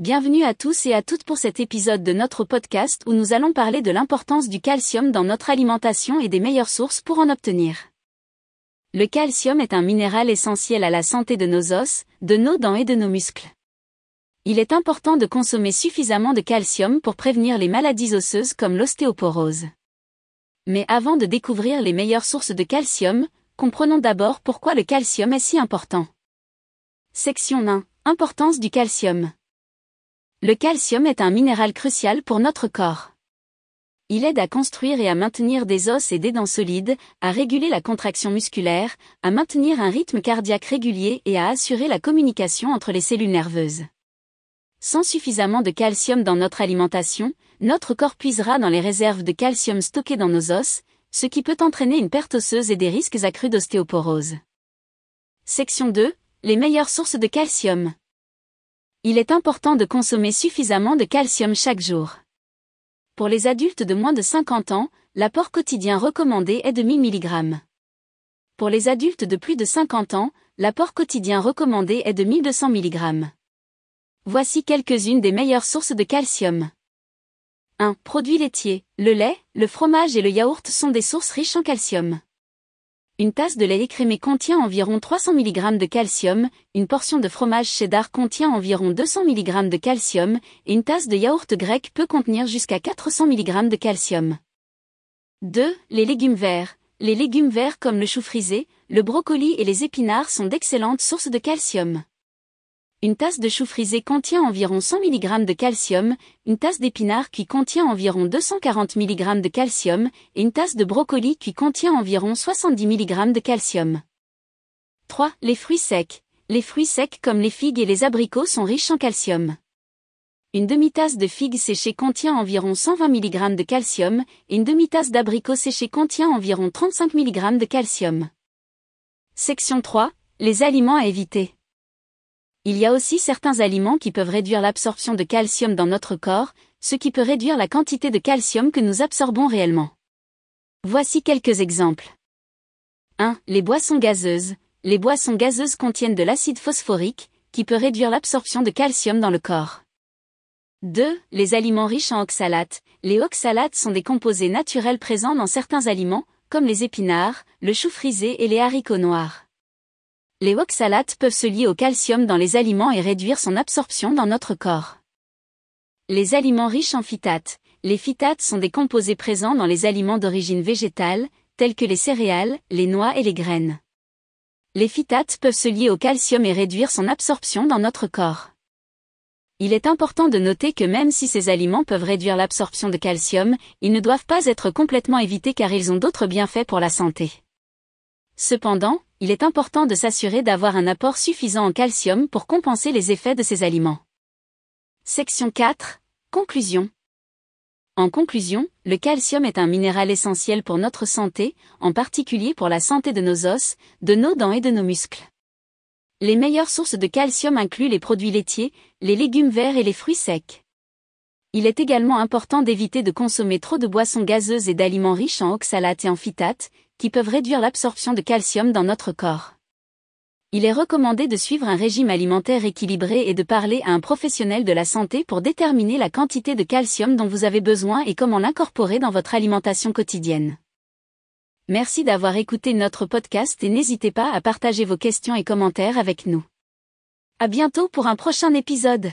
[0.00, 3.52] Bienvenue à tous et à toutes pour cet épisode de notre podcast où nous allons
[3.52, 7.76] parler de l'importance du calcium dans notre alimentation et des meilleures sources pour en obtenir.
[8.94, 12.76] Le calcium est un minéral essentiel à la santé de nos os, de nos dents
[12.76, 13.46] et de nos muscles.
[14.46, 19.66] Il est important de consommer suffisamment de calcium pour prévenir les maladies osseuses comme l'ostéoporose.
[20.66, 23.28] Mais avant de découvrir les meilleures sources de calcium,
[23.58, 26.06] comprenons d'abord pourquoi le calcium est si important.
[27.12, 27.84] Section 1.
[28.06, 29.30] Importance du calcium.
[30.42, 33.10] Le calcium est un minéral crucial pour notre corps.
[34.08, 37.68] Il aide à construire et à maintenir des os et des dents solides, à réguler
[37.68, 42.90] la contraction musculaire, à maintenir un rythme cardiaque régulier et à assurer la communication entre
[42.90, 43.82] les cellules nerveuses.
[44.80, 49.82] Sans suffisamment de calcium dans notre alimentation, notre corps puisera dans les réserves de calcium
[49.82, 53.50] stockées dans nos os, ce qui peut entraîner une perte osseuse et des risques accrus
[53.50, 54.36] d'ostéoporose.
[55.44, 56.14] Section 2.
[56.44, 57.92] Les meilleures sources de calcium.
[59.02, 62.18] Il est important de consommer suffisamment de calcium chaque jour.
[63.16, 67.56] Pour les adultes de moins de 50 ans, l'apport quotidien recommandé est de 1000 mg.
[68.58, 73.30] Pour les adultes de plus de 50 ans, l'apport quotidien recommandé est de 1200 mg.
[74.26, 76.70] Voici quelques-unes des meilleures sources de calcium.
[77.78, 77.94] 1.
[78.04, 78.84] Produits laitiers.
[78.98, 82.20] Le lait, le fromage et le yaourt sont des sources riches en calcium.
[83.20, 87.66] Une tasse de lait écrémé contient environ 300 mg de calcium, une portion de fromage
[87.66, 92.46] cheddar contient environ 200 mg de calcium, et une tasse de yaourt grec peut contenir
[92.46, 94.38] jusqu'à 400 mg de calcium.
[95.42, 95.76] 2.
[95.90, 96.78] Les légumes verts.
[96.98, 101.28] Les légumes verts comme le chou frisé, le brocoli et les épinards sont d'excellentes sources
[101.28, 102.02] de calcium.
[103.02, 107.46] Une tasse de chou frisé contient environ 100 mg de calcium, une tasse d'épinards qui
[107.46, 112.86] contient environ 240 mg de calcium, et une tasse de brocoli qui contient environ 70
[112.86, 114.02] mg de calcium.
[115.08, 115.32] 3.
[115.40, 116.22] Les fruits secs.
[116.50, 119.56] Les fruits secs comme les figues et les abricots sont riches en calcium.
[120.52, 125.56] Une demi-tasse de figues séchées contient environ 120 mg de calcium, et une demi-tasse d'abricots
[125.56, 128.28] séchés contient environ 35 mg de calcium.
[129.34, 130.12] Section 3.
[130.38, 131.54] Les aliments à éviter.
[132.66, 136.52] Il y a aussi certains aliments qui peuvent réduire l'absorption de calcium dans notre corps,
[136.80, 139.92] ce qui peut réduire la quantité de calcium que nous absorbons réellement.
[140.86, 142.14] Voici quelques exemples.
[143.18, 143.38] 1.
[143.46, 144.56] Les boissons gazeuses.
[144.84, 149.38] Les boissons gazeuses contiennent de l'acide phosphorique, qui peut réduire l'absorption de calcium dans le
[149.38, 149.80] corps.
[150.82, 151.18] 2.
[151.32, 152.82] Les aliments riches en oxalates.
[153.02, 157.88] Les oxalates sont des composés naturels présents dans certains aliments, comme les épinards, le chou
[157.88, 159.46] frisé et les haricots noirs.
[160.42, 164.24] Les oxalates peuvent se lier au calcium dans les aliments et réduire son absorption dans
[164.24, 164.96] notre corps.
[166.08, 167.58] Les aliments riches en phytates.
[167.82, 172.58] Les phytates sont des composés présents dans les aliments d'origine végétale, tels que les céréales,
[172.70, 173.80] les noix et les graines.
[174.74, 178.48] Les phytates peuvent se lier au calcium et réduire son absorption dans notre corps.
[179.58, 183.56] Il est important de noter que même si ces aliments peuvent réduire l'absorption de calcium,
[183.82, 187.30] ils ne doivent pas être complètement évités car ils ont d'autres bienfaits pour la santé.
[188.42, 193.12] Cependant, il est important de s'assurer d'avoir un apport suffisant en calcium pour compenser les
[193.12, 193.98] effets de ces aliments.
[195.04, 196.00] Section 4.
[196.30, 196.88] Conclusion.
[197.96, 202.80] En conclusion, le calcium est un minéral essentiel pour notre santé, en particulier pour la
[202.80, 205.28] santé de nos os, de nos dents et de nos muscles.
[206.22, 210.14] Les meilleures sources de calcium incluent les produits laitiers, les légumes verts et les fruits
[210.14, 210.64] secs.
[211.52, 215.52] Il est également important d'éviter de consommer trop de boissons gazeuses et d'aliments riches en
[215.52, 219.54] oxalates et en phytates, qui peuvent réduire l'absorption de calcium dans notre corps.
[220.52, 224.64] Il est recommandé de suivre un régime alimentaire équilibré et de parler à un professionnel
[224.64, 228.38] de la santé pour déterminer la quantité de calcium dont vous avez besoin et comment
[228.38, 230.58] l'incorporer dans votre alimentation quotidienne.
[231.68, 236.26] Merci d'avoir écouté notre podcast et n'hésitez pas à partager vos questions et commentaires avec
[236.26, 236.44] nous.
[237.38, 239.10] À bientôt pour un prochain épisode.